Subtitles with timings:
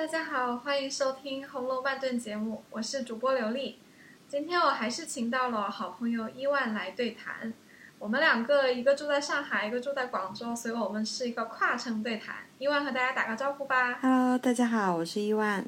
[0.00, 3.78] 大家好，欢迎收听《红楼半顿》节目，我是主播刘丽。
[4.28, 7.52] 今天我还是请到了好朋友伊万来对谈。
[7.98, 12.36] 我们两个一个住在上海，一个住在广州，所以我们是一个跨城对谈。
[12.56, 13.98] 伊万和大家打个招呼吧。
[14.00, 15.66] Hello，大家好，我是伊万。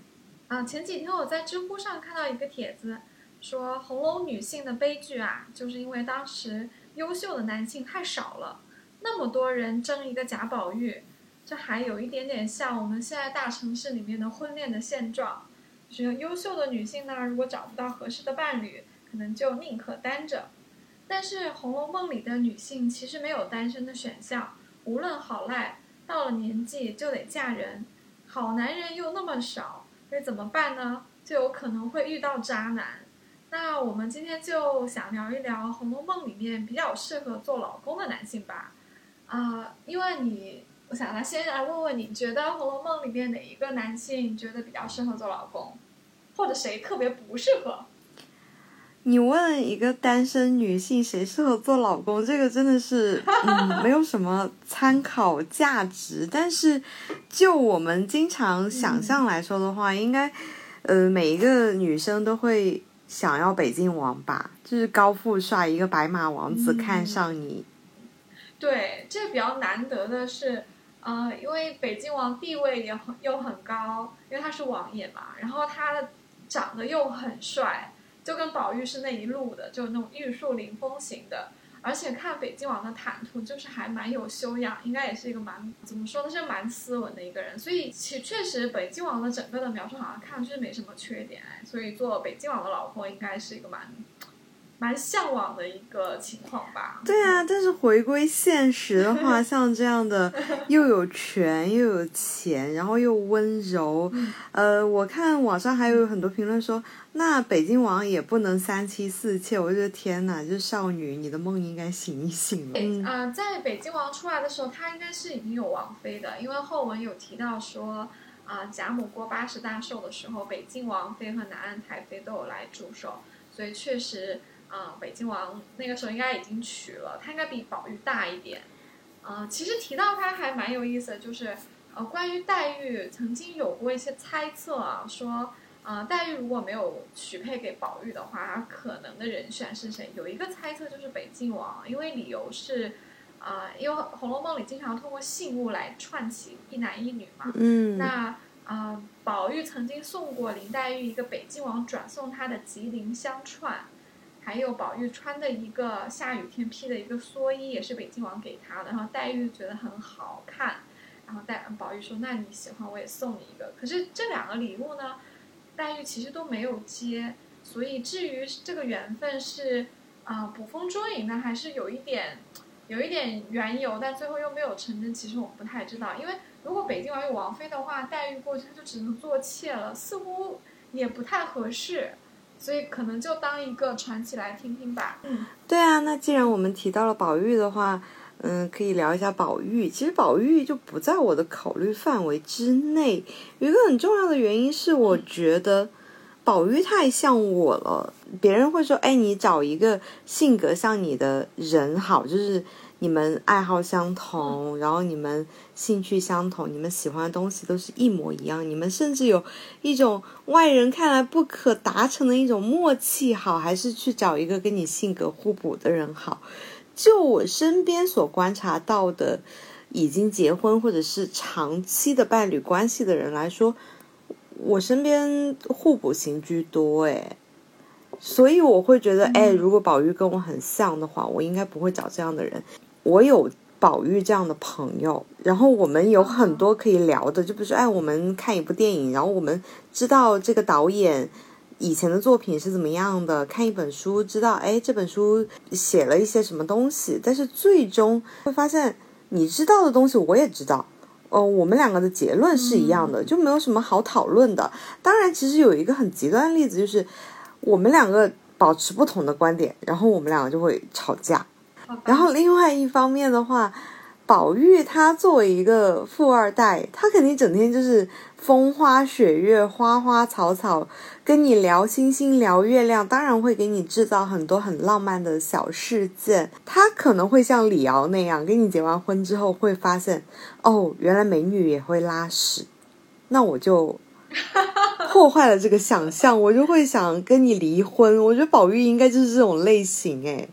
[0.49, 2.97] 啊，前几天我在知乎上看到一个帖子，
[3.43, 8.63] 说红楼女性的悲剧啊，就是因为当时优秀的男性太少了，
[9.03, 11.05] 那么多人争一个贾宝玉，
[11.45, 15.47] 这还有一点点像我们现在大城市里面的婚恋的现状，
[15.89, 20.51] 就是优秀的女性呢，如果找不到合适的伴侣，可能就宁可单着。
[21.09, 27.85] 但是《红楼梦》里的女性其实没有单身的选项，无论好赖，到了年纪就得嫁人，
[28.27, 31.05] 好男人又那么少，所以怎么办呢？
[31.25, 33.01] 就有可能会遇到渣男。
[33.51, 38.73] 那我们今天就想聊一聊《红楼梦》里面比较适合做老公的男性吧。
[39.27, 45.73] 啊、因为你，我想来先来问问你，觉得《红楼梦》里面哪一个男性觉得比较适合做老公，
[46.37, 47.87] 或者谁特别不适合？
[49.05, 56.29] 你问一个单身女性谁适合做老公，这个真的是嗯没有什么参考价值。
[56.31, 56.83] 但是
[57.31, 60.31] 就我们经常想象来说的话，应该
[60.83, 67.65] 呃每一个女生都会想要北京王吧，就是高富帅一个白马王子嗯看上你，
[68.59, 70.63] 对，这比较难得的是，
[71.03, 76.09] 呃，因为北京王地位也很又很高，因为他是王爷嘛，然后他
[76.49, 77.93] 长得又很帅，
[78.23, 81.51] 就跟宝玉是那一路的，就那种玉树临风型的。
[81.85, 87.59] 而且看北京王的谈吐，就是还蛮有修养，应该也是一个蛮怎么说呢，是蛮斯文的一个人。
[87.59, 93.93] 所以其确实北京王的整个的描述好像看上去没什么缺点，所以做北京王的老婆应该是一个蛮
[94.83, 97.01] 蛮向往的一个情况吧。
[97.05, 100.33] 对啊，但是回归现实的话， 像这样的
[100.67, 106.83] 又有权又有钱，然后又温柔，嗯呃，我看网上还有很多评论说，
[107.13, 112.81] 那北京王也不能三妻四妾，我就觉得天哪，这少女，你的梦应该醒一醒了。
[112.81, 118.09] 嗯，呃，在北京王出来的时候，他应该是已经有王妃的，因为后文有提到说，
[118.45, 123.23] 啊、贾母过八十大寿的时候，北京王妃和南安太妃都有来祝寿，
[123.55, 124.41] 所以确实，
[124.73, 128.63] 啊、北京王那个时候应该已经娶了，他应该比宝玉大一点。
[129.23, 131.57] 啊、其实提到他还蛮有意思的，就是
[131.95, 135.53] 呃，关于黛玉曾经有过一些猜测啊，说。
[135.85, 140.13] 啊、黛玉如果没有许配给宝玉的话，她可能的人选是谁？
[140.15, 142.93] 有一个猜测就是北静王，因为理由是，
[143.41, 147.51] 啊、因为《红楼梦》里经常通过信物来串起一男一女嘛。
[147.57, 153.81] 嗯，那啊、宝玉曾经送过林黛玉一个北静王转送她的吉林香串，
[154.45, 158.91] 还有宝玉穿的一个下雨天披的一个蓑衣，也是北静王给她的。
[158.91, 160.77] 然后黛玉觉得很好看，
[161.27, 165.17] 然后黛宝玉说：“那你喜欢我也送你一个。”可是这两个礼物呢，
[165.77, 169.87] 黛玉其实都没有接，所以至于这个缘分是
[170.25, 172.39] 啊、捕风捉影呢，还是有一点
[172.89, 176.15] 有一点缘由，但最后又没有成真，其实我们不太知道。
[176.17, 180.61] 因为如果北京王有王妃的话，黛玉过去她就只能做妾了，似乎
[180.93, 182.15] 也不太合适，
[182.63, 185.19] 所以可能就当一个传奇来听听吧。
[185.25, 188.01] 嗯，对啊，那既然我们提到了宝玉的话，
[188.39, 189.89] 嗯，可以聊一下宝玉。
[189.89, 193.25] 其实宝玉就不在我的考虑范围之内。
[193.59, 195.89] 有一个很重要的原因是，我觉得
[196.45, 198.13] 宝玉太像我了。
[198.41, 202.65] 别人会说：“哎，你找一个性格像你的人好，就是
[203.03, 209.43] 你们爱好相同，然后你们兴趣相同，你们喜欢的东西都是一模一样，你们甚至有
[209.81, 216.41] 一种外人看来不可达成的一种默契好，还是去找一个跟你性格互补的人好。”
[216.95, 219.41] 就我身边所观察到的，
[219.91, 223.75] 已经结婚或者是长期的伴侣关系的人来说，
[224.59, 227.37] 我身边互补型居多诶，
[228.21, 232.63] 所以我会觉得，哎，如果宝玉跟我很像的话，我应该不会找这样的人。
[233.03, 239.63] 我有宝玉这样的朋友，然后我们有很多可以聊的，就比如说，哎，我们看一部电影，然后我们
[239.93, 241.29] 知道这个导演。
[241.79, 243.45] 以前的作品是怎么样的？
[243.47, 248.95] 看一本书，知道哎，这本书写了一些什么东西，但是最终会发现，
[249.31, 250.87] 你知道的东西我也知道，
[251.29, 254.71] 哦，我们两个的结论是一样的，就没有什么好讨论的。
[255.03, 257.05] 当然，其实有一个很极端的例子，就是
[257.63, 261.45] 我们两个保持不同的观点，然后我们两个就会吵架。
[262.05, 263.73] 然后另外一方面的话，
[264.25, 270.89] 宝玉他作为一个富二代，他肯定整天就是风花雪月、花花草草，
[271.25, 276.51] 跟你聊星星、聊月亮，当然会给你制造很多很浪漫的小事件。
[276.65, 280.25] 他可能会像李敖那样，跟你结完婚之后会发现，
[280.63, 282.67] 哦，原来美女也会拉屎，
[283.29, 284.01] 那我就
[285.13, 288.25] 破坏了这个想象，我就会想跟你离婚。
[288.25, 290.49] 我觉得宝玉应该就是这种类型，诶，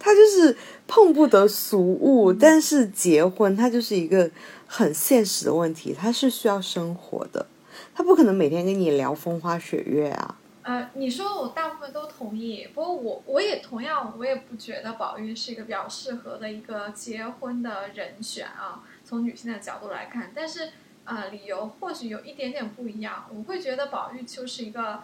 [0.00, 0.56] 他就是
[0.88, 4.28] 碰不得俗物，但是结婚他就是一个
[4.66, 7.46] 很现实的问题，他是需要生活的，
[7.94, 10.36] 他不可能每天跟你聊风花雪月啊。
[10.62, 18.82] 呃，你说我大部分都同意，不过我我也同样，我也不觉得宝玉是一个比较适合的一个结婚的人选啊。
[19.04, 20.70] 从女性的角度来看，但是
[21.04, 23.24] 呃，理由或许有一点点不一样。
[23.34, 25.00] 我会觉得宝玉就是一个，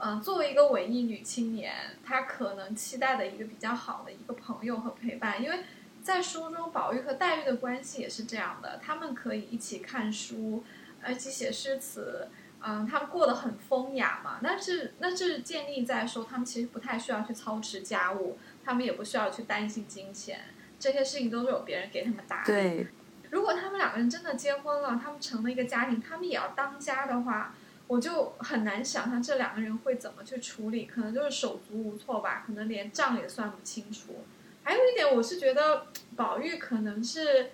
[0.00, 5.60] 呃，作为一个文艺女青年，她可能期待的一个比较好的一个朋友和陪伴，因为
[6.02, 10.64] 在书中，宝玉和黛玉的关系也是这样的，他们可以一起看书，
[11.02, 12.28] 而且写诗词。
[12.62, 20.40] 嗯，他们过得很风雅嘛，那是那是建立在说他们其实不太需要去操持家务，他们也不需要去担心金钱，
[20.78, 22.46] 这些事情都是有别人给他们打理。
[22.46, 22.86] 对，
[23.30, 27.54] 如果他们两个人真的结婚了，他们成了一个家庭，他们也要当家的话，
[27.90, 34.24] 我就很难想象这两个人会怎么去处理，可能就是手足无措吧，可能连账也算不清楚。
[34.62, 37.50] 还有一点，我是觉得宝玉可能是。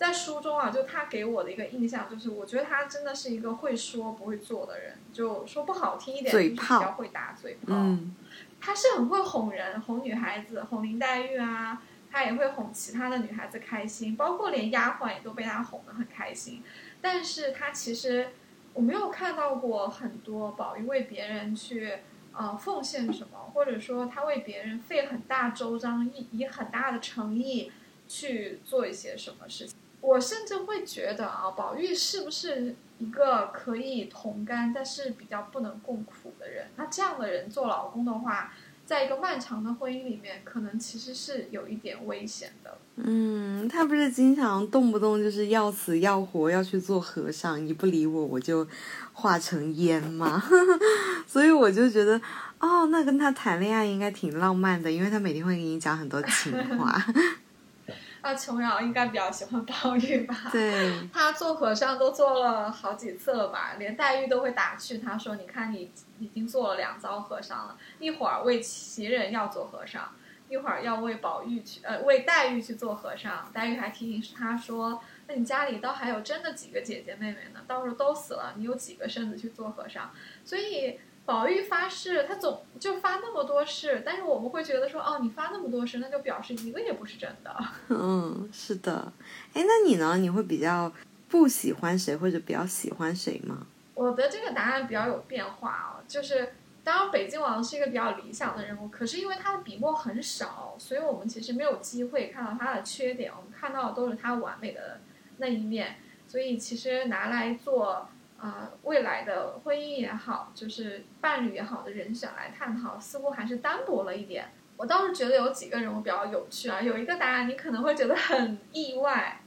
[0.00, 4.94] 在书中啊，就他给我的一个印象就是，我觉得他真的是一个会说不会做的人。
[5.12, 7.74] 就说不好听一点，就是比较会打嘴炮。
[7.74, 8.16] 嗯，
[8.62, 16.62] 他是很会哄人，哄女孩子，哄林黛玉啊，他也会哄其他的女孩子开心，包括连丫鬟也都被他哄得很开心。
[17.02, 18.30] 但是他其实
[18.74, 21.98] 我没有看到过很多宝玉为别人去
[22.32, 27.70] 呃奉献什么，或者说他为别人费很大周章，以以很大的诚意
[28.08, 29.76] 去做一些什么事情。
[30.00, 36.68] 我甚至会觉得啊，宝玉是不是一个可以同甘，但是比较不能共苦的人？
[36.76, 38.54] 那这样的人做老公的话，
[38.90, 42.76] 在一个漫长的婚姻里面，可能其实是有一点危险的。
[42.96, 48.66] 嗯，他不是经常动不动就是要死要活要去做和尚，你不理我我就
[49.12, 50.42] 化成烟吗？
[51.24, 52.20] 所以我就觉得，
[52.58, 57.00] 哦，那跟他谈恋爱应该挺浪漫的，因为他每天会给你讲很多情话。
[58.22, 60.34] 那琼瑶应该比较喜欢宝玉吧？
[60.52, 63.76] 对， 他做和尚都做了好几次了吧？
[63.78, 70.12] 连黛玉都会打趣他说：“你看你已经做了两遭和尚了，一会儿为袭人要做和尚，
[70.48, 77.60] 一会儿要为宝玉去呃为黛玉去做和尚。”黛玉还提醒他说：“那你家里倒还有真的几个姐姐妹妹呢？
[77.66, 80.10] 到时候都死了，你有几个身子去做和尚？”
[80.44, 81.00] 所以。
[81.30, 87.56] 宝玉发誓，他总就发那么多誓，但是我们会觉得说，哦，你发那么多誓，那就表示一个也不是真的。
[87.88, 89.12] 嗯，是的。
[89.54, 90.16] 哎，那你呢？
[90.16, 90.92] 你会比较
[91.28, 93.64] 不喜欢谁，或者比较喜欢谁吗？
[93.94, 104.98] 我的这个答案比较有变化哦，就是当然北京王是一个比较理想的人物，可是因为他的笔墨很少，所以我们其实没有机会看到他的缺点，我们看到的都是他完美的
[105.36, 105.94] 那一面，
[106.26, 108.08] 所以其实拿来做。
[108.40, 114.50] 啊，未来的婚姻也好，就是伴侣也好的人选来探讨，似乎还是单薄了一点。
[114.78, 119.38] 我倒是觉得有几个人物比较有趣啊，有一个答案你可能会觉得很意外。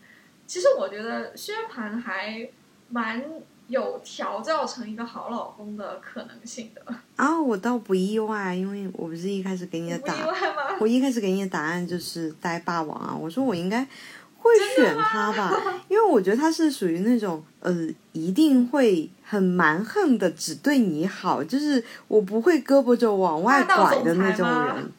[0.45, 2.47] 其实我觉得薛蟠还
[2.89, 3.23] 蛮
[3.65, 6.95] 有调教成一个好老公的可能性的。
[7.15, 13.87] 啊，我倒不意外，因为我不是一开始给你的答案，我一开始给你的答案就是呆霸王啊，我说我应该。
[14.43, 24.91] 会选他吧，因为我觉得他是属于那种呃，一定会很蛮横的，只对你好，就是我不会胳膊肘往外拐的那种人。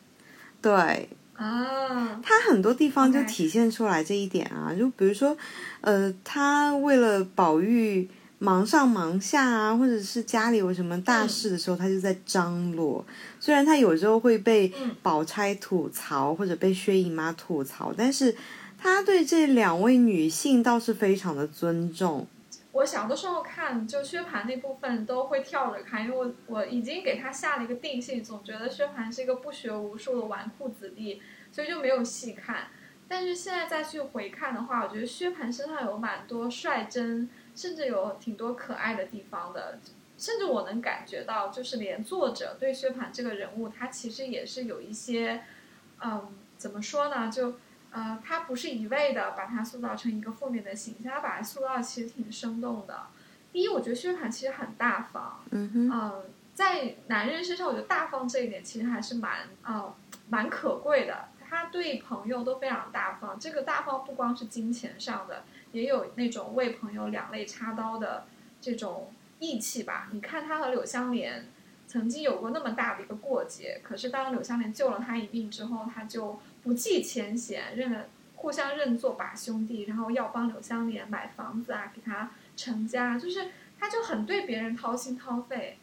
[0.63, 5.37] 对啊，他很多地方就体现出来这一点啊，就比如说，
[5.83, 13.05] 呃，他为了宝玉忙上忙下啊，或者是家里有什么大事的时候，他就在张罗。
[13.39, 18.35] 虽然他有时候会被宝钗吐槽，或者被薛姨妈吐槽，但是。
[18.85, 22.27] 他对这两位女性倒是非常的尊重。
[22.73, 32.67] 我小的时候看就薛蟠那部分都会跳着看，因为我我已经给他下了一个定性，总觉得薛蟠是一个不学无术的纨绔子弟，所以就没有细看。
[33.09, 37.27] 但是现在再去回看的话，我觉得薛蟠身上有蛮多率真，
[37.57, 39.79] 甚至有挺多可爱的地方的。
[40.19, 45.43] 甚至我能感觉到，就是连作者对薛蟠这个人物，他其实也是有一些，
[46.05, 47.31] 嗯，怎么说呢？
[47.31, 47.55] 就。
[47.95, 53.07] 呃，他不是一味的把他塑造成一个负面的形象，他把他塑造其实挺生动的。
[53.53, 56.25] 第一，我觉得薛蟠其实很大方，嗯哼，呃，
[56.55, 59.95] 在男人身上，我觉得大方这一点其实还是蛮呃
[60.29, 61.29] 蛮可贵的。
[61.49, 68.27] 他对朋友都非常大方，这个大方不光是金钱上的，也有那种为朋友两肋插刀的
[68.61, 70.09] 这种义气吧。
[70.11, 71.47] 你看他和柳湘莲
[71.87, 76.41] 曾经有过那么大的一个过节，可是当柳湘莲救了他一命之后，他就。
[76.65, 85.79] 不计前嫌，认了互相认作把兄弟，然后要帮柳湘莲买房子啊，给他成家，就是他就很对别人掏心掏肺。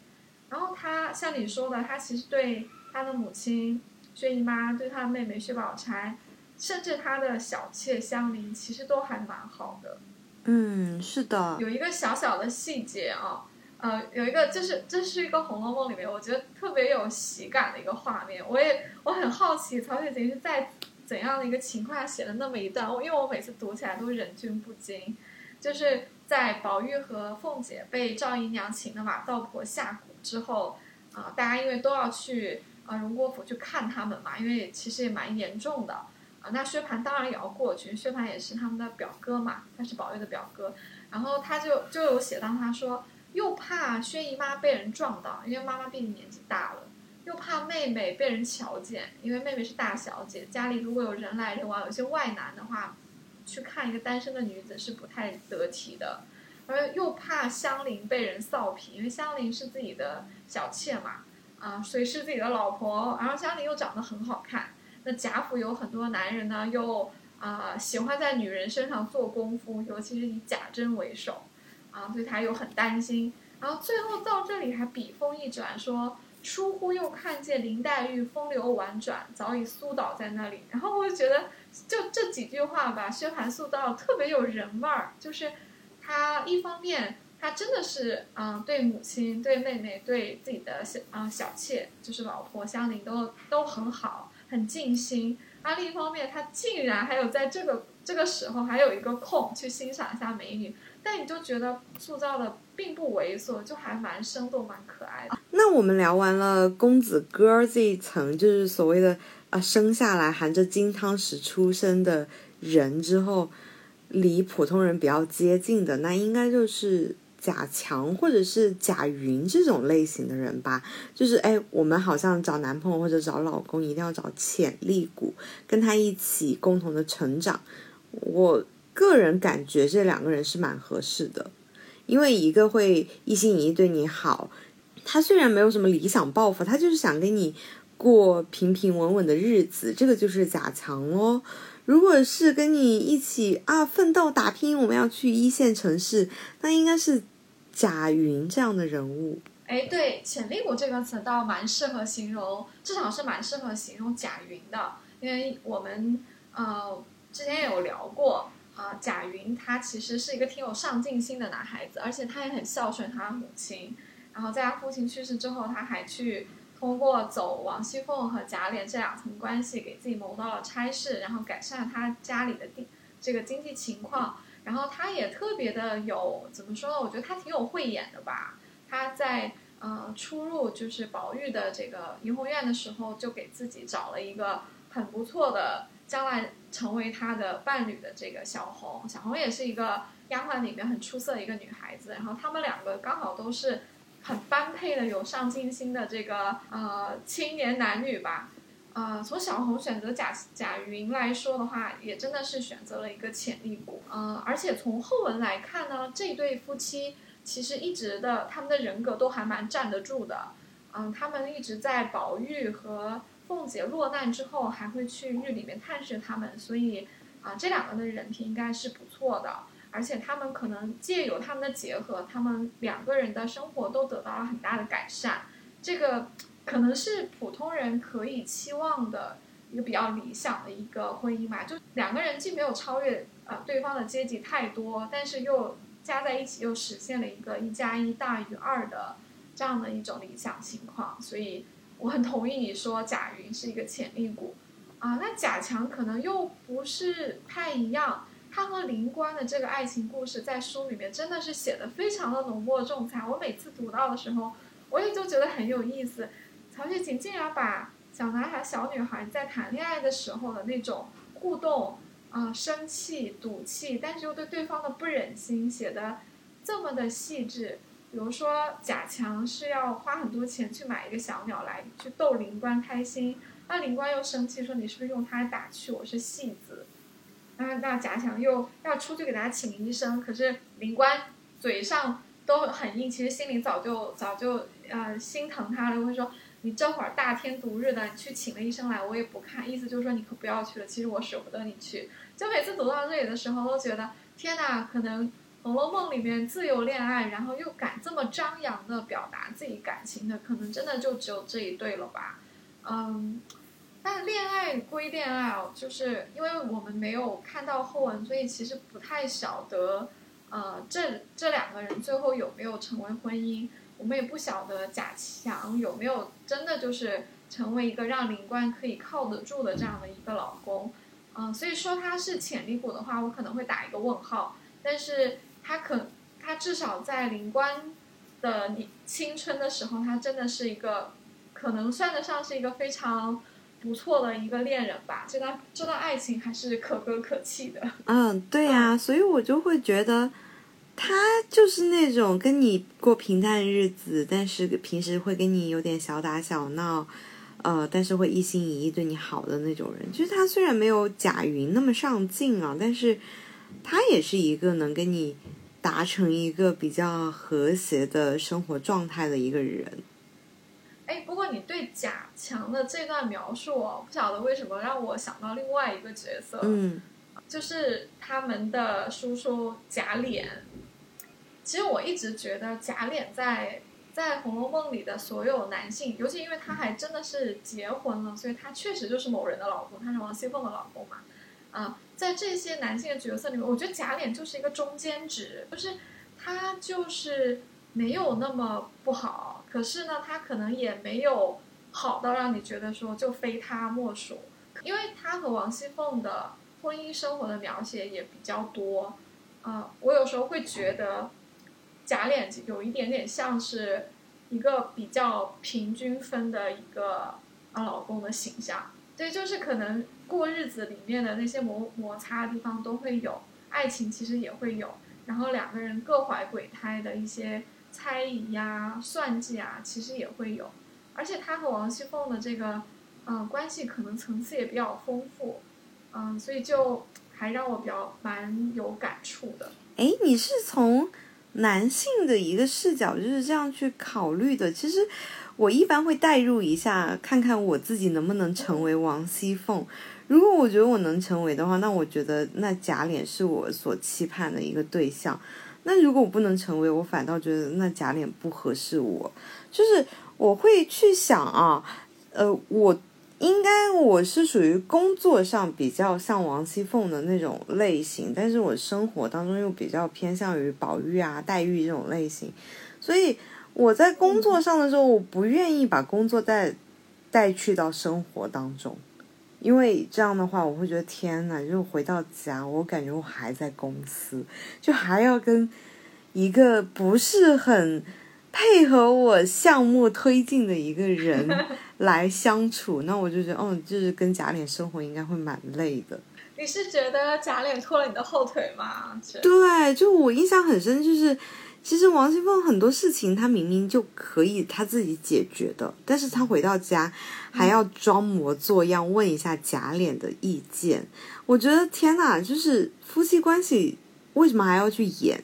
[0.50, 3.80] 然后他像你说的，他其实对他的母亲
[4.14, 6.18] 薛姨妈，对他的妹妹薛宝钗，
[6.58, 9.98] 甚至他的小妾香菱，其实都还蛮好的。
[10.44, 11.56] 嗯，是的。
[11.58, 13.44] 有一个小小的细节啊，
[13.82, 18.40] 呃，有一个就是这是一个《红楼梦》里面我觉得特别有喜感的一个画面。
[18.48, 20.70] 我也我很好奇曹雪芹是在
[21.04, 25.16] 怎样的一个情况下写了那么一段，因为我每次读起来都忍俊不禁。
[25.60, 30.78] 就是在宝玉和凤姐被赵姨娘请的马道婆下蛊之后，
[31.12, 35.94] 啊，大家因为都要去啊荣国府去看他们嘛，因为其实也蛮严重的。
[36.40, 40.72] 啊，那薛蟠当然也要过去，薛蟠也是他们的表哥嘛，他是宝玉的表哥，
[41.10, 46.82] 然后他就就有写到他说，又怕薛姨妈被人撞到，因为妈妈毕竟年纪大了，
[47.24, 52.96] 又怕妹妹被人瞧见，因为妹妹是大小姐，家里如果有人来人往，有些外男的话，
[53.46, 56.24] 去看一个单身的女子是不太得体的，
[56.66, 61.24] 而又怕香菱被人臊皮，因为香菱是自己的小妾嘛，
[61.58, 64.70] 啊，所以是自己的老婆，然后香菱又长得很好看。
[65.04, 67.10] 那贾府有很多男人呢，又
[67.40, 71.42] 啊喜欢在女人身上做功夫，尤其是以贾珍为首，
[71.92, 73.32] 啊，所以他又很担心。
[73.60, 80.64] 然后最后到这里还笔锋一转，说疏忽又看见林黛玉风流婉转，早已苏倒在那里。
[80.70, 81.44] 然后我就觉得，
[81.86, 85.52] 就这几句话吧，薛蟠塑造特别有人味儿，就是
[86.00, 94.32] 他一方面他真的是嗯对母亲、对妹妹、对自己的小啊小妾，就是老婆香菱都都很好。
[94.50, 105.38] 很尽心，啊，另一方面，他竟然还有在这个这个时候还有一个空去欣赏一下美女，但你就觉得塑造的并不猥琐，就还蛮生动、蛮可爱的。
[105.50, 109.16] 那我们聊完了公子哥这一层，就是所谓的
[109.50, 112.28] 啊生下来含着金汤匙出生的
[112.60, 113.50] 人之后，
[114.08, 117.16] 离普通人比较接近的，那应该就是。
[117.42, 120.80] 贾强或者是贾云这种类型的人吧，
[121.12, 125.34] 就是哎，我们好像找男朋友或者找老公，一定要找潜力股，
[125.66, 127.60] 跟他一起共同的成长。
[128.12, 131.50] 我个人感觉这两个人是蛮合适的，
[132.06, 134.50] 因为一个会一心一意对你好，
[135.04, 137.54] 他虽然没有什么理想抱负，他就是想跟你
[137.96, 141.42] 过平平稳稳的日子，这个就是贾强哦。
[141.84, 146.28] 如果是跟你一起啊奋斗打拼，我们要去一线城市，
[146.60, 147.22] 那应该是。
[147.74, 156.22] 贾云这样的人物，哎，对，潜力股这个词倒蛮适合形容，至少是蛮适合形容贾云的，因为我们
[156.54, 163.96] 呃之前有聊过啊，贾云他其实是一个挺有上进心的男孩子，而且他也很孝顺他的母亲，
[164.32, 166.46] 然后在他父亲去世之后，他还去
[166.78, 172.66] 通过走王熙凤和贾琏这两层关系，给自己谋到了差事，然后改善了他家里的
[173.20, 174.36] 这个经济情况。
[174.64, 177.00] 然后他也特别的有怎么说呢？
[177.00, 178.58] 我觉得他挺有慧眼的吧。
[178.88, 189.08] 他在呃出入就是宝玉的这个怡红院的时候，就给自己找了一个很不错的，将来成为他的伴侣的这个小红。
[189.08, 192.12] 小红也是一个丫鬟里面很出色的一个女孩子。
[192.12, 193.80] 然后他们两个刚好都是
[194.22, 198.50] 很般配的、有上进心的这个呃青年男女吧。
[198.92, 204.02] 呃，从小红选择贾贾云来说的话，也真的是选择了一个潜力股。
[204.10, 210.48] 呃，而且从后文来看呢，这对夫妻其实一直的他们的人格都还蛮站得住的。
[210.92, 213.22] 嗯，他们一直在宝玉和
[213.54, 217.06] 凤姐落难之后，还会去狱里面探视他们，所以
[217.42, 219.60] 啊，这两个的人品应该是不错的。
[219.90, 225.42] 而且他们可能借由他们的结合，他们两个人的生活都得到了很大的改善。
[225.80, 226.28] 这个。
[226.64, 229.36] 可能是普通人可以期望的
[229.72, 239.16] 一个比较理想的一个婚姻吧，就两个人既没有超越呃对方的阶级太多，但是又加在一起又实现了一个一加一大于二的
[239.56, 241.66] 这样的一种理想情况，所以
[242.02, 244.54] 我很同意你说贾云是一个潜力股
[244.98, 245.18] 啊。
[245.20, 254.52] 那贾强可能又不是太一样，他和林官的这个爱情故事在书里面真的是写的非常的浓墨重彩，我每次读到的时候，
[254.90, 256.28] 我也就觉得很有意思。
[256.74, 261.98] 曹雪芹竟然把小男孩、小女孩在谈恋爱的时候的那种互动
[262.30, 266.18] 啊、生气、赌气，但是又对对方的不忍心写的
[266.64, 267.78] 这么的细致。
[268.12, 276.86] 比如说，贾强是要花很多钱去买一个小鸟来去逗灵官开心，那灵官又生气说：“你是不是用它打趣我是戏子？”
[277.58, 281.22] 那那贾强又要出去给他请医生，可是灵官
[281.58, 286.30] 嘴上都很硬，其实心里早就早就呃心疼他了，会说。
[286.64, 290.86] 你这会儿大天独日的，你去请了医生来，我也不看，意思就是说你可不要去了。
[290.86, 302.40] 其实我舍不得你去，就每次读到这里的时候，都觉得天哪，可能红楼梦》里面自由恋爱，然后又敢这么张扬的表达自己感情的，可能真的就只有这一对了吧。
[302.84, 303.40] 嗯，
[304.02, 310.08] 但恋爱归恋爱哦，就是因为我们没有看到后文，所以其实不太晓得，
[310.50, 320.92] 呃，这这两个人最后有没有成为婚姻，我们也不晓得贾强有没有真的就是成为一个让林官可以靠得住的这样的一个老公。
[321.34, 324.56] 嗯，所以说他是潜力股的话，我可能会打一个问号。
[324.82, 326.08] 但是他可，
[326.40, 327.82] 他至少在灵官
[328.40, 331.12] 的你青春的时候，他真的是一个，
[331.52, 333.40] 可能算得上是一个非常
[333.80, 335.24] 不错的一个恋人吧。
[335.28, 337.80] 这段这段爱情还是可歌可泣的。
[338.06, 340.30] 嗯，对呀，所以我就会觉得，
[340.96, 341.14] 他
[341.48, 347.06] 就是那种跟你过平淡日子，但是平时会跟你有点小打小闹。
[347.64, 353.16] 呃，但是会一心一意对你好的那种人，就是他虽然没有贾云那么上进啊，但是
[353.82, 355.36] 他也是一个能跟你
[355.80, 360.02] 达成一个比较和谐的生活状态的一个人。
[361.06, 367.00] 哎，不过你对贾强的这段描述，哦，不晓得为什么让我想到另外一个角色，嗯，
[367.48, 370.44] 就是他们的叔叔贾琏。
[371.64, 373.82] 其实我一直觉得贾琏在。
[374.12, 381.22] 在《红楼梦》里的所有男性，尤其因为他还真的是结婚了，所以他确实就是某人的老公，他是王熙凤的老公嘛。
[381.70, 385.94] 啊，在这些男性的角色里面，我觉得贾琏就是一个中间值，就是
[386.38, 387.62] 他就是
[387.94, 391.60] 没有那么不好，可是呢，他可能也没有
[391.90, 394.38] 好到让你觉得说就非他莫属，
[394.84, 396.52] 因为他和王熙凤的
[396.82, 399.18] 婚姻生活的描写也比较多。
[399.62, 401.28] 啊，我有时候会觉得。
[402.04, 404.08] 贾琏有一点点像是
[404.50, 407.36] 一个比较平均分的一个
[407.72, 414.94] 啊老公的形象，对，就是可能过日子里面的那些摩摩擦的地方都会有，爱情其实也会有，
[415.26, 420.70] 然后两个人各怀鬼胎的一些猜疑呀、算计啊，其实也会有，
[421.14, 422.82] 而且他和王熙凤的这个
[423.26, 425.60] 嗯关系可能层次也比较丰富，
[426.12, 429.70] 嗯，所以就还让我比较蛮有感触的。
[429.96, 431.10] 哎，你是从？
[431.56, 434.72] 男性的一个视角就是这样去考虑的。
[434.72, 435.06] 其实
[435.56, 439.86] 我一般会代入一下，看看我自己能不能成为王熙凤。
[440.26, 445.38] 如果我觉得我能成为的话，那我觉得那贾琏是我所期盼的一个对象。
[445.84, 449.30] 那如果我不能成为，我反倒觉得那贾琏不合适我。
[449.70, 451.84] 就是我会去想啊，
[452.32, 452.98] 呃，我。
[453.38, 462.52] 应该我是属于工作上比较像王熙凤的那种类型，但是我生活当中又比较偏向于宝玉啊、黛玉这种类型，
[463.00, 463.36] 所以
[463.74, 466.74] 我在工作上的时候，我不愿意把工作带
[467.30, 468.96] 带去到生活当中，
[469.60, 474.44] 因为这样的话，我会觉得天呐，就回到家，我感觉我还在公司，
[474.80, 475.68] 就还要跟
[476.32, 478.02] 一个不是很。
[478.54, 481.48] 配合我项目推进的一个人
[481.96, 486.20] 来相处，那我就觉得，哦，就是跟贾脸生活应该会蛮累的。
[486.58, 489.18] 你是觉得贾脸拖了你的后腿吗？
[489.42, 491.34] 对，就我印象很深，就是
[491.82, 497.12] 其实王熙凤很多事情她明明就可以她自己解决的，但是她回到家
[497.50, 501.08] 还要装模作样问一下贾琏的意见。
[501.46, 503.98] 我觉得天哪，就是夫妻关系
[504.34, 505.42] 为什么还要去演？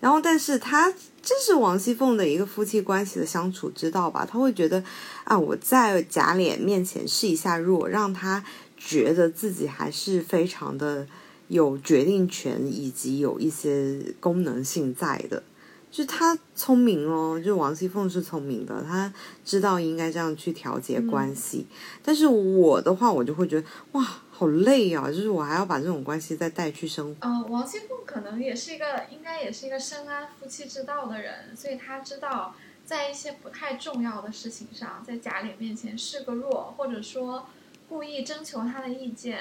[0.00, 4.26] 然后，但是他这是王熙凤的一个夫妻关系的相处之道吧？
[4.28, 4.82] 他会觉得，
[5.22, 8.44] 啊，我在贾琏面前试一下弱，让他
[8.76, 11.06] 觉得自己还是非常的
[11.46, 15.44] 有决定权，以及有一些功能性在的。
[15.92, 19.12] 就他聪明哦，就王熙凤是聪明的，他
[19.44, 21.68] 知道应该这样去调节关系。
[22.02, 24.04] 但是我的话，我就会觉得，哇。
[24.34, 25.06] 好累啊！
[25.06, 27.16] 就是我还要把这种关系再带去生活。
[27.20, 32.52] 嗯，王熙凤可能也是一个，应该也是一个深谙夫妻之道的人，所以他知道
[32.84, 37.46] 在一些不太重要的事情上，在贾琏面前示个弱，或者说
[37.88, 39.38] 故意征求他的意见，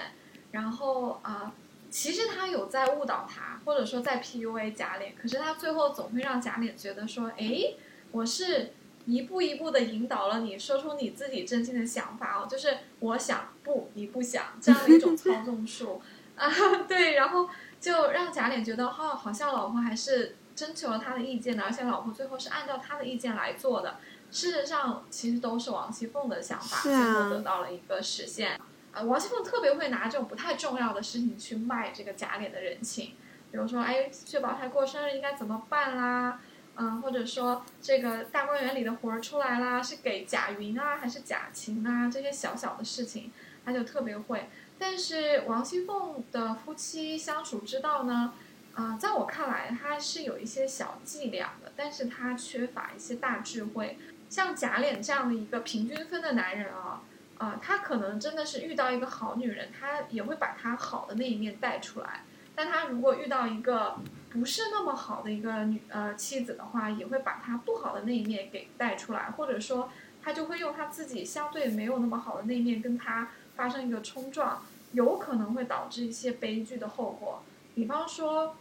[0.52, 1.52] 然后啊，
[1.92, 7.76] 其实他有在误导他，或者说在 PUA 贾琏，可是他最后总会让贾琏觉得说，哎，
[8.12, 8.72] 我是。
[9.08, 16.00] 一步一步的引导了你说出你自己真心的想法哦，就是我想不你不想这样的一种操纵术
[16.36, 16.48] 啊，
[16.88, 17.50] 对，然后
[17.80, 23.98] 就让贾琏觉得哈，好像老婆还是征求了他的意见的，而且老婆最后是按照他的意见来做的。
[24.30, 28.62] 事实上，其实都是王熙凤的想法，最后得到了一个实现。
[28.92, 33.16] 啊，王熙凤特别会拿这种不太重要的事情去卖这个贾琏的人情，
[33.52, 36.40] 比如说，哎，薛宝钗过生日应该怎么办啦？
[36.76, 42.10] 嗯，或者说这个大观园里的活儿出来啦，是给贾云啊，还是贾琴啊？
[42.10, 43.32] 这些小小的事情，
[43.66, 44.50] 他就特别会。
[44.80, 48.34] 但是王熙凤的夫妻相处之道呢，
[48.74, 53.98] 啊、在我看来，他是有一些小伎俩的，但是他缺乏一些大智慧。
[54.30, 57.02] 像贾琏这样的一个平均分的男人啊，
[57.42, 62.24] 啊、他可能真的是遇到一个好女人，他也会把他好的那一面带出来。
[62.54, 63.98] 但他如果遇到一个
[64.30, 69.90] 不是那么好的一个女呃妻子的话，也会把他不好的那一面给带出来，或者说
[70.22, 77.42] 他就会用他自己相对没有那么好的那一面跟他发生一个冲撞，有可能会导致一些悲剧的后果。
[77.74, 78.56] 比方说，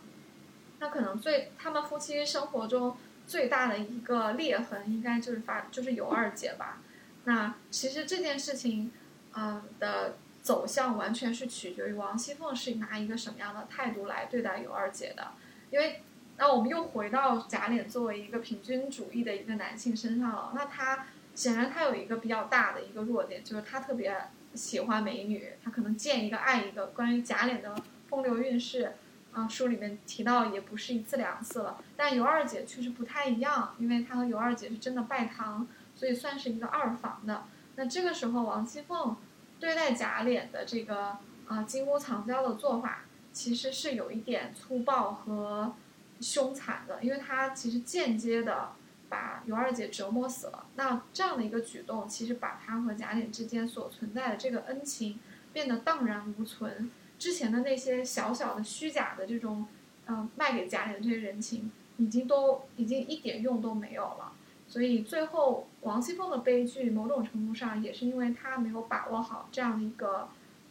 [0.79, 6.79] 那可能最他们夫妻生活中最大的一个裂痕，应该就是发就是尤二姐吧。
[7.31, 8.90] 那其实这件事情，
[9.35, 15.29] 呃的走向完全是取决于王熙凤是拿一个什么样的态度来对待尤二姐的。
[15.71, 16.03] 因为
[16.38, 20.53] 那我们又回到贾琏作为一个平均主义的一个男性身上了。
[20.57, 24.16] 那他显然他有一个比较大的一个弱点，就是他特别
[24.55, 26.88] 喜欢美女，他可能见一个爱一个。
[26.88, 27.77] 关于贾琏的
[28.09, 28.97] 风流韵事，
[29.31, 31.79] 啊、书里面提到也不是一次两次了。
[31.97, 35.69] 但尤二姐确实不太一样，因为她和尤二姐是真的拜堂，
[36.01, 37.45] 所以算是一个二房的。
[37.77, 39.15] 那这个时候，王熙凤
[39.59, 43.03] 对待贾琏的这个啊、金屋藏娇的做法，
[43.35, 45.75] 其实是有一点粗暴和
[46.19, 48.71] 凶残的，因为她其实间接的
[49.11, 50.65] 把尤二姐折磨死了。
[50.77, 55.21] 那这样的一个举动，其实把她和贾琏之间所存在的这个恩情
[55.53, 56.91] 变得荡然无存。
[57.19, 59.67] 之前的那些小小的虚假的这种，
[60.07, 64.30] 嗯、卖给贾琏的这些人情，已经都已经一点用都没有了。
[64.71, 70.29] 所以最后王熙凤的悲剧，某种程度上也是因为她没有把握好这样的一个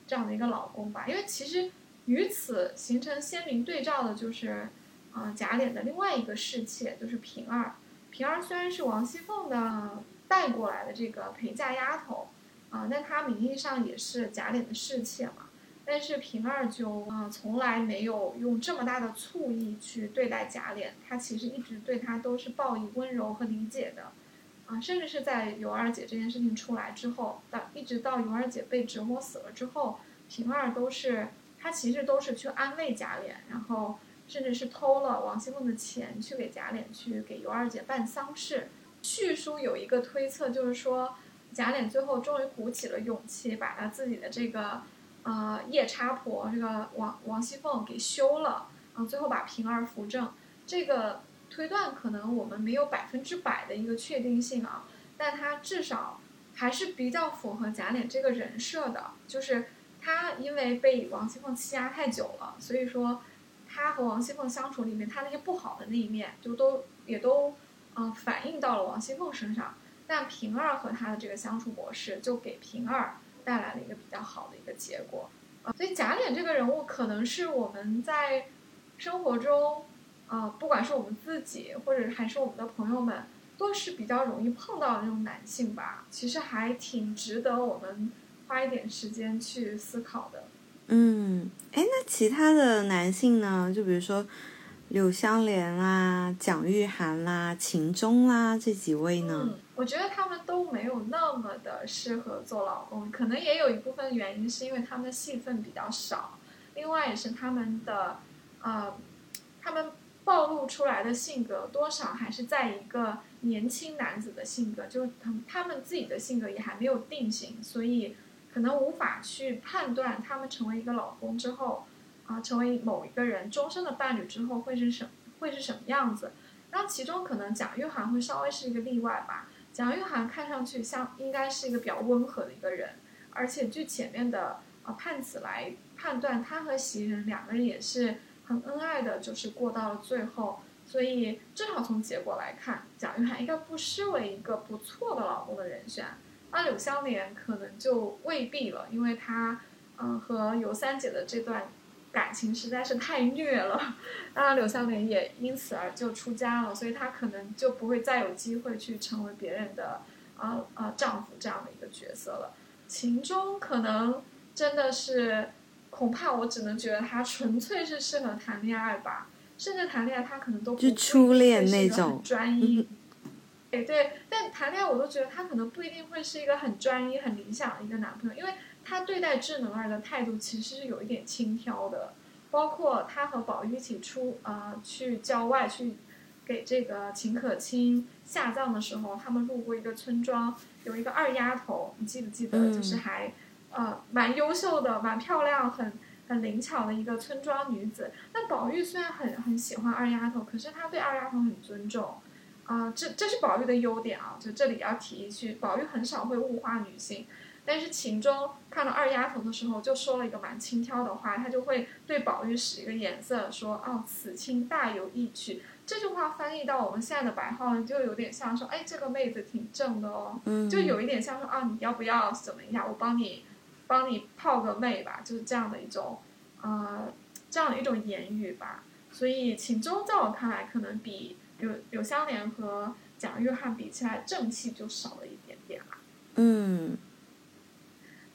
[0.07, 1.05] 这样的一个老公吧。
[1.05, 1.69] 因为其实
[2.05, 4.69] 与此形成鲜明对照的就是，
[5.13, 7.75] 呃，贾琏的另外一个侍妾就是平儿。
[8.09, 12.29] 平儿虽然是王熙凤的带过来的这个陪嫁丫头，
[12.69, 15.48] 啊、但她名义上也是贾琏的侍妾嘛。
[15.91, 24.11] 但是平儿就啊、从来没有用这么大的醋意去对待贾琏，她其实一直对他都是报以温柔和理解的，
[24.67, 29.97] 啊、甚至是在尤二姐这件事情出来之后，到一直到尤二姐被折磨死了之后，
[30.29, 33.97] 平儿都是她其实都是去安慰贾琏，然后
[34.27, 38.69] 甚至是偷了王熙凤的钱去给贾琏去给尤二姐办丧事。
[39.01, 41.15] 叙书有一个推测，就是说
[41.51, 44.83] 贾琏最后终于鼓起了勇气，把他自己的这个。
[45.29, 48.65] 呃，夜叉婆这个王王熙凤给休了，
[48.95, 50.33] 啊，最后把平儿扶正。
[50.65, 54.85] 这个推断可能我们没有百分之百的一个确定性啊，
[55.17, 56.19] 但它至少
[56.55, 59.11] 还是比较符合贾琏这个人设的。
[59.27, 59.67] 就是
[60.01, 63.21] 他因为被王熙凤欺压太久了，所以说
[63.67, 67.53] 他和王熙凤相处里面，他那些不好的那一面就都也都
[67.93, 69.75] 呃反映到了王熙凤身上。
[70.07, 73.17] 但平儿和他的这个相处模式，就给平儿。
[73.43, 75.29] 带来了一个比较好的一个结果，
[75.63, 78.47] 啊，所以贾琏这个人物可能是我们在
[78.97, 79.85] 生活中，
[80.27, 83.23] 啊，不管是我们自己或者还是我们的朋友们，
[83.57, 86.05] 都是比较容易碰到的那种男性吧。
[86.09, 88.11] 其实还挺值得我们
[88.47, 90.43] 花一点时间去思考的。
[90.87, 93.71] 嗯，哎，那其他的男性呢？
[93.73, 94.25] 就比如说
[94.87, 99.49] 柳湘莲啦、蒋玉菡啦、秦钟啦这几位呢？
[99.49, 106.37] 嗯，我觉得他们都没有那么的适合做老公，可能也有一部分原因是因为他们的戏份比较少，
[106.75, 108.19] 另外也是他们的，
[108.61, 108.97] 呃，
[109.61, 109.93] 他们
[110.25, 118.17] 暴露出来的性格多少还是在一个年轻男子的性格，就是他们他们自己的性格也还没有定型，所以
[118.53, 121.85] 可能无法去判断他们成为一个老公之后，
[122.25, 125.07] 啊、成为某一个人终身的伴侣之后会是什
[125.39, 126.33] 会是什么样子。
[126.69, 129.47] 然后其中可能蒋玉菡会稍微是一个例外吧。
[129.79, 132.95] 蒋玉菡看上去像应该是一个比较温和的一个人，
[133.29, 140.59] 而且据前面的呃判词来判断，他和袭人两个人也是很恩爱的，就是过到了最后。
[140.85, 146.05] 所以至少从结果来看，蒋玉菡应该不失为一个不错的老公的人选。
[146.51, 149.61] 那柳湘莲可能就未必了，因为她
[149.95, 151.69] 嗯、呃和尤三姐的这段
[152.11, 153.95] 感情实在是太虐了。
[154.33, 160.01] 当然，柳湘莲也因此而就出家了，所以她可能就不会再有机会去成为别人的
[160.37, 162.53] 呃呃丈夫这样的一个角色了。
[162.87, 164.23] 秦钟可能
[164.55, 165.49] 真的是，
[165.89, 172.87] 恐怕我只能觉得他纯粹是适合谈恋爱吧，甚至谈恋爱他可能都不就初恋那种很专一。
[173.71, 178.51] 对对，但谈恋爱我都觉得他可能不一定会是一个很专一、很理想的一个男朋友，因为
[178.89, 182.13] 他对待智能儿的态度其实是有一点轻佻的。
[182.51, 185.97] 包括他和宝玉一起出呃去郊外去
[186.43, 192.57] 给这个秦可卿下葬的时候，他们路过一个村庄，有一个二丫头，你记不记得？
[192.57, 193.31] 嗯就是还
[193.71, 195.93] 呃蛮优秀的、蛮漂亮、很
[196.27, 198.11] 很灵巧的一个村庄女子。
[198.33, 202.15] 那宝玉虽然很很喜欢二丫头，可是他对二丫头很尊重，
[202.63, 207.27] 啊、这这是宝玉的优点啊，就这里要提一句，宝玉很少会物化女性。
[207.71, 222.87] 但是秦钟看到二丫头的时候，就说了一个蛮轻佻的话，他就会对宝玉使一个眼色，说：“哦，此卿大有意趣。”这句话翻译到我们现在的白话文，就有点像说：“哎，这个妹子挺正的哦。”嗯，就有一点像说：“啊，你要不要怎么一下？
[222.87, 223.45] 我帮你，
[223.85, 226.17] 帮你泡个妹吧。”就是这样的一种，
[226.63, 227.13] 呃，
[227.51, 228.83] 这样的一种言语吧。
[229.11, 235.99] 所以秦钟在我看来，可能比柳柳湘莲和蒋玉翰比起来，正气就少了一点点啦。
[236.35, 236.97] 嗯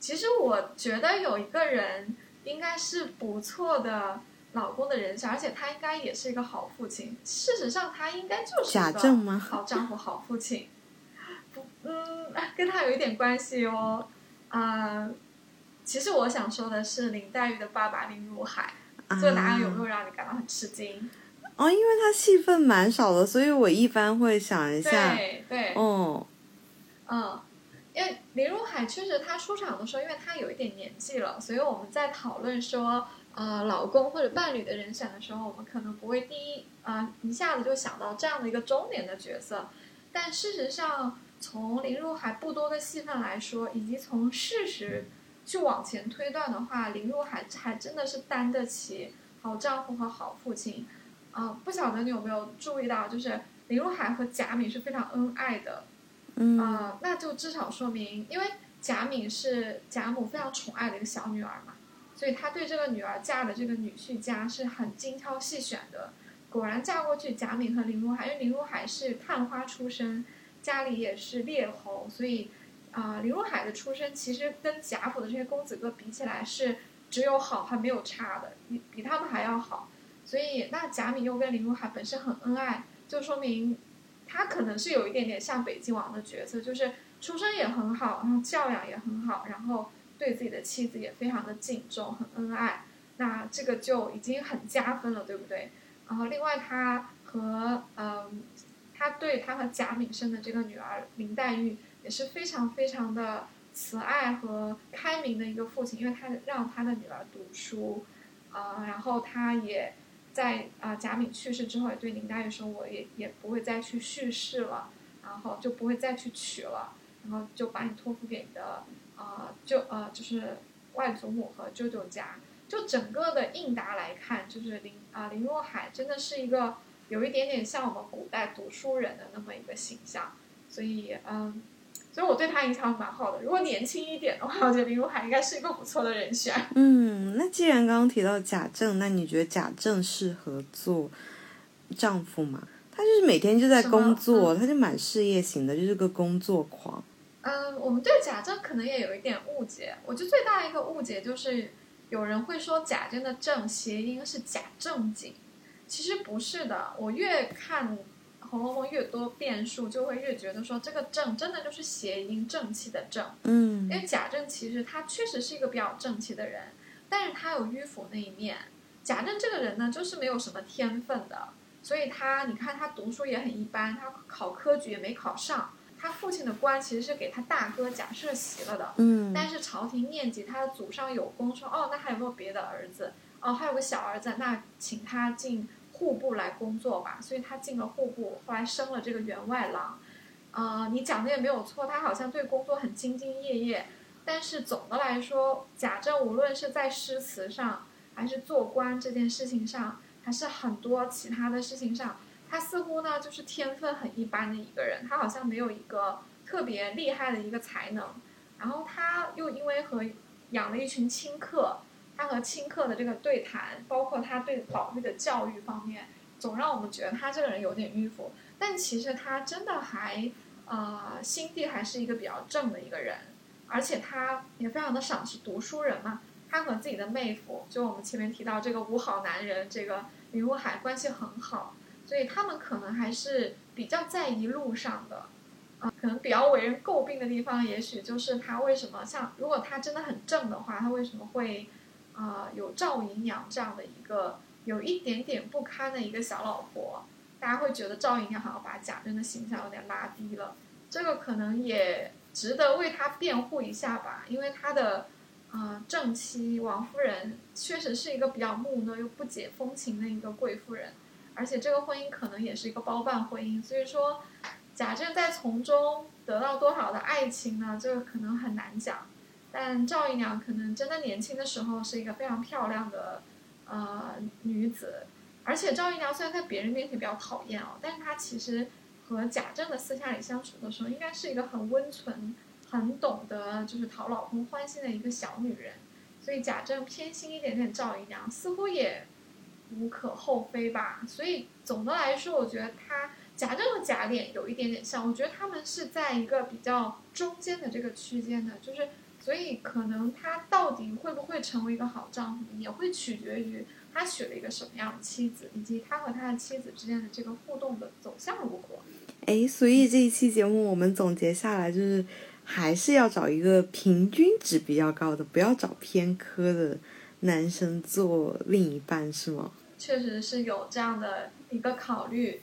[0.04, 2.14] 其实我觉得有一个人
[2.44, 4.20] 应该是不错的
[4.52, 7.16] 老公的人选，而且他应该也是一个好父亲。
[7.24, 9.38] 事实上，他应该就是贾一个政吗？
[9.38, 10.68] 好丈夫、好父亲。
[11.54, 14.06] 不，嗯， 跟他有一点关系哦。
[14.50, 15.08] 啊、
[15.86, 18.74] 其实我想说的是林黛玉的爸爸林如海，
[19.08, 21.08] 这个答案有没有啊让你感到很吃惊？
[21.56, 26.26] 哦，因为他戏份蛮少的，所以我一般会想一下，对对，哦，
[27.08, 27.40] 嗯，
[27.94, 39.68] 因为林如海确实他出场的时候，因为他有一点年纪了，所以我们在讨论说呃老公或者伴侣的人选的时候，我们可能不会第一呃一下子就想到这样的一个中年的角色，
[40.12, 45.06] 但事实上从林如海不多的戏份来说，以及从事实
[45.46, 50.86] 去往前推断的话，林如海还真的是担得起好丈夫和好父亲。
[51.30, 55.84] 啊、不晓得你有没有注意到，就是林如海和贾敏是非常恩爱的。
[56.36, 58.44] 嗯啊、那就至少说明，因为
[58.80, 61.74] 贾敏是贾母非常宠爱的一个小女儿嘛，
[62.16, 66.12] 所以她对这个女儿嫁的这个女婿家是很精挑细选的。
[66.50, 70.24] 果然嫁过去，贾敏和林如海，因为林如海是探花出身，
[70.62, 72.50] 家里也是列侯，所以
[72.92, 76.76] 啊、林如海的出身其实跟贾府的这些公子哥比起来是
[77.10, 79.88] 只有好还没有差的，比比他们还要好。
[80.24, 83.76] 所以那贾敏又跟林如海本身很恩爱，就说明
[84.34, 92.84] 他可能是有一点点像北京王的角色，就是出身也很好，然后教养也很好，然后对自己的妻子也非常的敬重，很恩爱。
[93.18, 95.70] 那这个就已经很加分了，对不对？
[96.08, 98.42] 然后另外他和嗯，
[98.92, 108.04] 他对他和贾敏生的这个女儿林黛玉也是非常非常的慈爱和开明的一个父亲，因为他让他的女儿读书，
[108.50, 109.94] 啊、然后他也
[110.34, 114.90] 在啊、贾敏去世之后，也对林黛玉说，我也也不会再去叙事了，
[115.22, 116.92] 然后就不会再去娶了，
[117.22, 118.84] 然后就把你托付给你的
[119.16, 120.58] 啊、舅呃就是
[120.94, 122.40] 外祖母和舅舅家。
[122.66, 130.32] 就整个的应答来看，就是林啊、林若海真的是一个有一点点像我们古代读书人的那么一个形象，
[130.68, 131.62] 所以嗯，
[132.14, 133.42] 所以我对他印象蛮好的。
[133.42, 136.54] 如果年轻一点的话，我觉得林如海应该是一个不错的人选。
[136.76, 141.10] 嗯，那既然刚刚提到贾政，那你觉得贾政适合做
[141.96, 142.68] 丈夫吗？
[142.92, 147.02] 他就是每天就在工作，嗯他就蛮事业型的，就是个工作狂。
[147.42, 149.96] 嗯，我们对贾政可能也有一点误解。
[150.06, 151.72] 我觉得最大的一个误解就是，
[152.10, 155.34] 有人会说贾政的“政”谐音是假正经，
[155.88, 156.92] 其实不是的。
[156.96, 157.88] 我越看
[158.54, 163.26] 《红楼梦》越多变数，就会越觉得说这个“正”真的就是谐音“正气”的“正”。
[163.44, 166.68] 嗯因为贾政其实他确实是一个比较正气的人，
[167.08, 168.56] 但是他有迂腐那一面。
[169.02, 171.48] 贾政这个人呢，就是没有什么天分的，
[171.82, 175.72] 所以他你看他读书也很一般，他考科举也没考上。
[175.98, 183.14] 他父亲的官其实是给他大哥贾赦袭了的，嗯但是朝廷念及他的祖上有功，说哦，那还有没有别的儿子？
[183.40, 185.66] 哦，还有个小儿子，那请他进
[186.04, 187.18] 户部来工作吧。
[187.20, 189.98] 所以他进了户部，后来升了这个员外郎。
[190.52, 193.86] 呃，你讲的也没有错，他好像对工作很兢兢业业。
[194.26, 202.16] 但是总的来说，贾政无论是在诗词上，还是做官这件事情上，还是很多其他的事情上，
[202.48, 208.14] 他似乎呢就是天分很一般的一个人，他好像没有一个特别厉害的一个才能。
[208.58, 210.02] 然后他又因为和
[210.50, 211.78] 养了一群亲客，
[212.16, 216.06] 他和亲客的这个对谈，包括他对宝玉的教育方面，
[216.38, 218.32] 总让我们觉得他这个人有点迂腐。
[218.58, 220.30] 但其实他真的还
[220.66, 223.18] 呃心地还是一个比较正的一个人，
[223.66, 226.20] 而且他也非常的赏识读书人嘛。
[226.50, 231.74] 他和自己的妹夫，就我们前面提到这个五好男人，这个林如海关系很好，
[232.06, 235.24] 所以他们可能还是比较在一路上的。
[235.80, 241.68] 啊，可能比较为人诟病的地方，也许就是他为什么像，如果他真的很正的话，他为什么会，
[242.14, 247.04] 啊、有赵姨娘这样的一个有一点点不堪的一个小老婆？
[247.40, 250.56] 大家会觉得赵姨娘好像把贾政的形象有点拉低了，
[250.88, 255.08] 这个可能也值得为他辩护一下吧，因为他的，
[255.52, 260.94] 呃，正妻王夫人确实是一个比较木讷又不解风情的一个贵妇人，
[261.34, 264.22] 而且这个婚姻可能也是一个包办婚姻，所以说
[264.74, 267.78] 贾政在从中得到多少的爱情呢？
[267.78, 269.06] 这个可能很难讲。
[269.56, 273.22] 但赵姨娘可能真的年轻的时候是一个非常漂亮的
[273.66, 275.06] 呃女子，
[275.44, 278.66] 而且赵姨娘虽然在别人面前比较讨厌哦，但是她其实
[279.06, 282.34] 和贾政的私下里相处的时候，应该是一个很温存、
[282.68, 285.74] 很懂得就是讨老公欢心的一个小女人，
[286.20, 289.06] 所以贾政偏心一点点赵姨娘，似乎也
[289.78, 291.02] 无可厚非吧。
[291.06, 298.88] 所以总的来说，我觉得他贾政和贾琏有一点点像，我觉得他们是在一个比较中间的这个区间的，就是。
[299.24, 308.80] 所以，可能他到底会不会成为一个好丈夫，也会取决于他娶了一个什么样的妻子，以及他和他的妻子之间的这个互动的走向如何。
[309.24, 312.04] 哎，所以这一期节目我们总结下来就是，
[312.44, 316.76] 还是要找一个平均值比较高的，不要找偏科的
[317.20, 319.50] 男生做另一半，是吗？
[319.78, 322.42] 确实是有这样的一个考虑，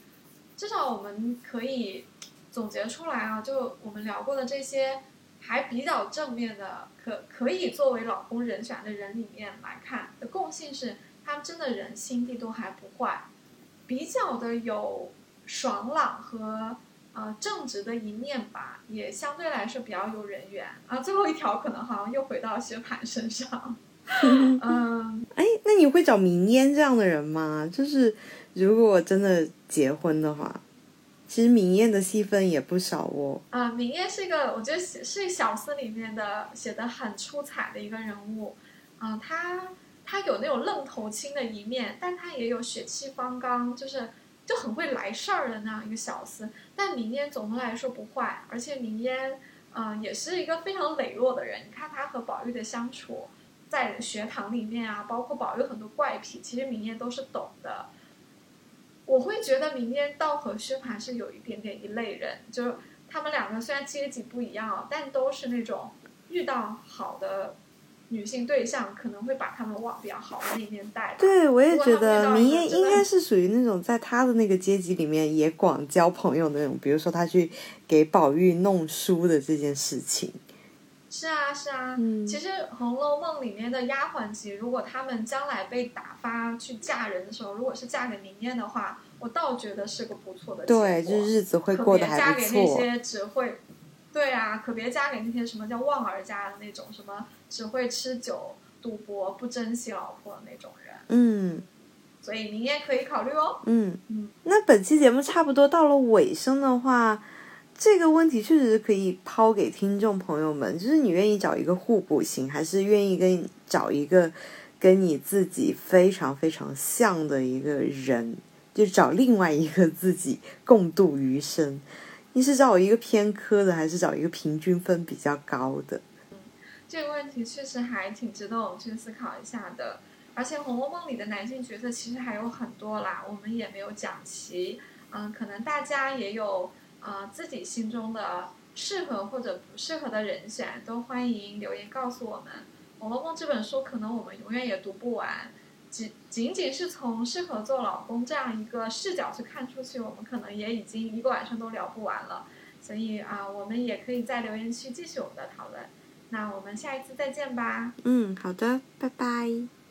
[0.56, 2.04] 至少我们可以
[2.50, 4.98] 总结出来啊，就我们聊过的这些。
[5.44, 13.24] 还比较正面的，可可以作为老公人选的人里面来看的共性是，他们真的人心地都还不坏，
[13.88, 15.10] 比较的有
[15.44, 16.76] 爽朗和
[17.12, 20.98] 呃正直的一面吧，也相对来说比较有人缘啊。
[20.98, 23.76] 最后一条可能好像又回到薛蟠身上，
[24.22, 27.68] 嗯，哎，那你会找明烟这样的人吗？
[27.70, 28.14] 就是
[28.54, 30.60] 如果真的结婚的话。
[31.32, 33.40] 其实明艳的戏份也不少哦。
[33.48, 38.54] 啊，明艳是一个，我觉得是小司里面的写的很出彩的一个人物。
[38.98, 39.68] 啊，他
[40.04, 44.10] 他有那种愣头青的一面，但他也有血气方刚，就是
[44.44, 46.50] 就很会来事儿的那样一个小厮。
[46.76, 49.40] 但明艳总的来说不坏，而且明艳，
[49.72, 51.62] 嗯，也是一个非常磊落的人。
[51.66, 53.28] 你看他和宝玉的相处，
[53.70, 57.86] 在学堂里面啊，包括宝玉很多怪癖，其实明艳都是懂的。
[59.06, 62.76] 我会觉得明烟倒和薛蟠是有一点点一类人，就
[63.10, 65.90] 他们两个虽然阶级不一样，但都是那种
[66.30, 67.56] 遇到好的
[68.08, 71.16] 女性对象，可能会把他们往比较好的那一面带。
[71.18, 77.50] 对，我也觉得明烟应该是属于那种在他的那个阶级里面也广交朋友那种，比如说他去
[77.88, 80.32] 给宝玉弄书的这件事情。
[81.14, 81.94] 是啊，是啊，
[82.26, 82.48] 其实
[82.78, 92.46] 《红楼梦》里面的丫鬟级，如果他们将来被打发去嫁人的时候，如果是嫁给明艳的话，我倒觉得是个不错的对，就是日子会过得还不错。
[92.46, 93.60] 可别嫁给那些只会，
[94.10, 100.94] 对啊，可别嫁给那些什么叫望儿家的那种，什么只会吃酒赌博、不珍惜老婆的那种人。
[101.08, 101.62] 嗯，
[102.22, 103.60] 所以明艳可以考虑哦。
[103.66, 107.22] 嗯嗯，那本期节目差不多到了尾声的话。
[107.84, 114.30] 这个问题确实是可以抛给听众朋友们，就是你愿意找一个互补型，还是愿意跟找一个
[114.78, 118.36] 跟你自己非常非常像的一个人，
[118.72, 121.80] 就找另外一个自己共度余生？
[122.34, 126.00] 你是找一个偏科的，还是找一个平均分比较高的？
[126.30, 126.38] 嗯，
[126.86, 129.98] 这个问题确实还挺值得我们去思考一下的。
[130.34, 134.80] 而且《红楼梦》里的男性角色其实还有很多啦，我们也没有讲齐。
[135.10, 136.70] 嗯，可能大家也有。
[137.02, 142.52] 啊，自己心中的适合或者不适合的人选，都欢迎留言告诉我们。
[143.00, 145.50] 《红楼梦》这本书可能我们永远也读不完，
[145.90, 152.46] 仅仅仅是从适合做老公这样一个视角去看出去，我们可能也已经一个晚上都聊不完了。
[152.80, 155.82] 所以啊，我们也可以在留言区继续我们的讨论。
[156.30, 157.92] 那我们下一次再见吧。
[158.04, 159.81] 嗯，好的，拜拜。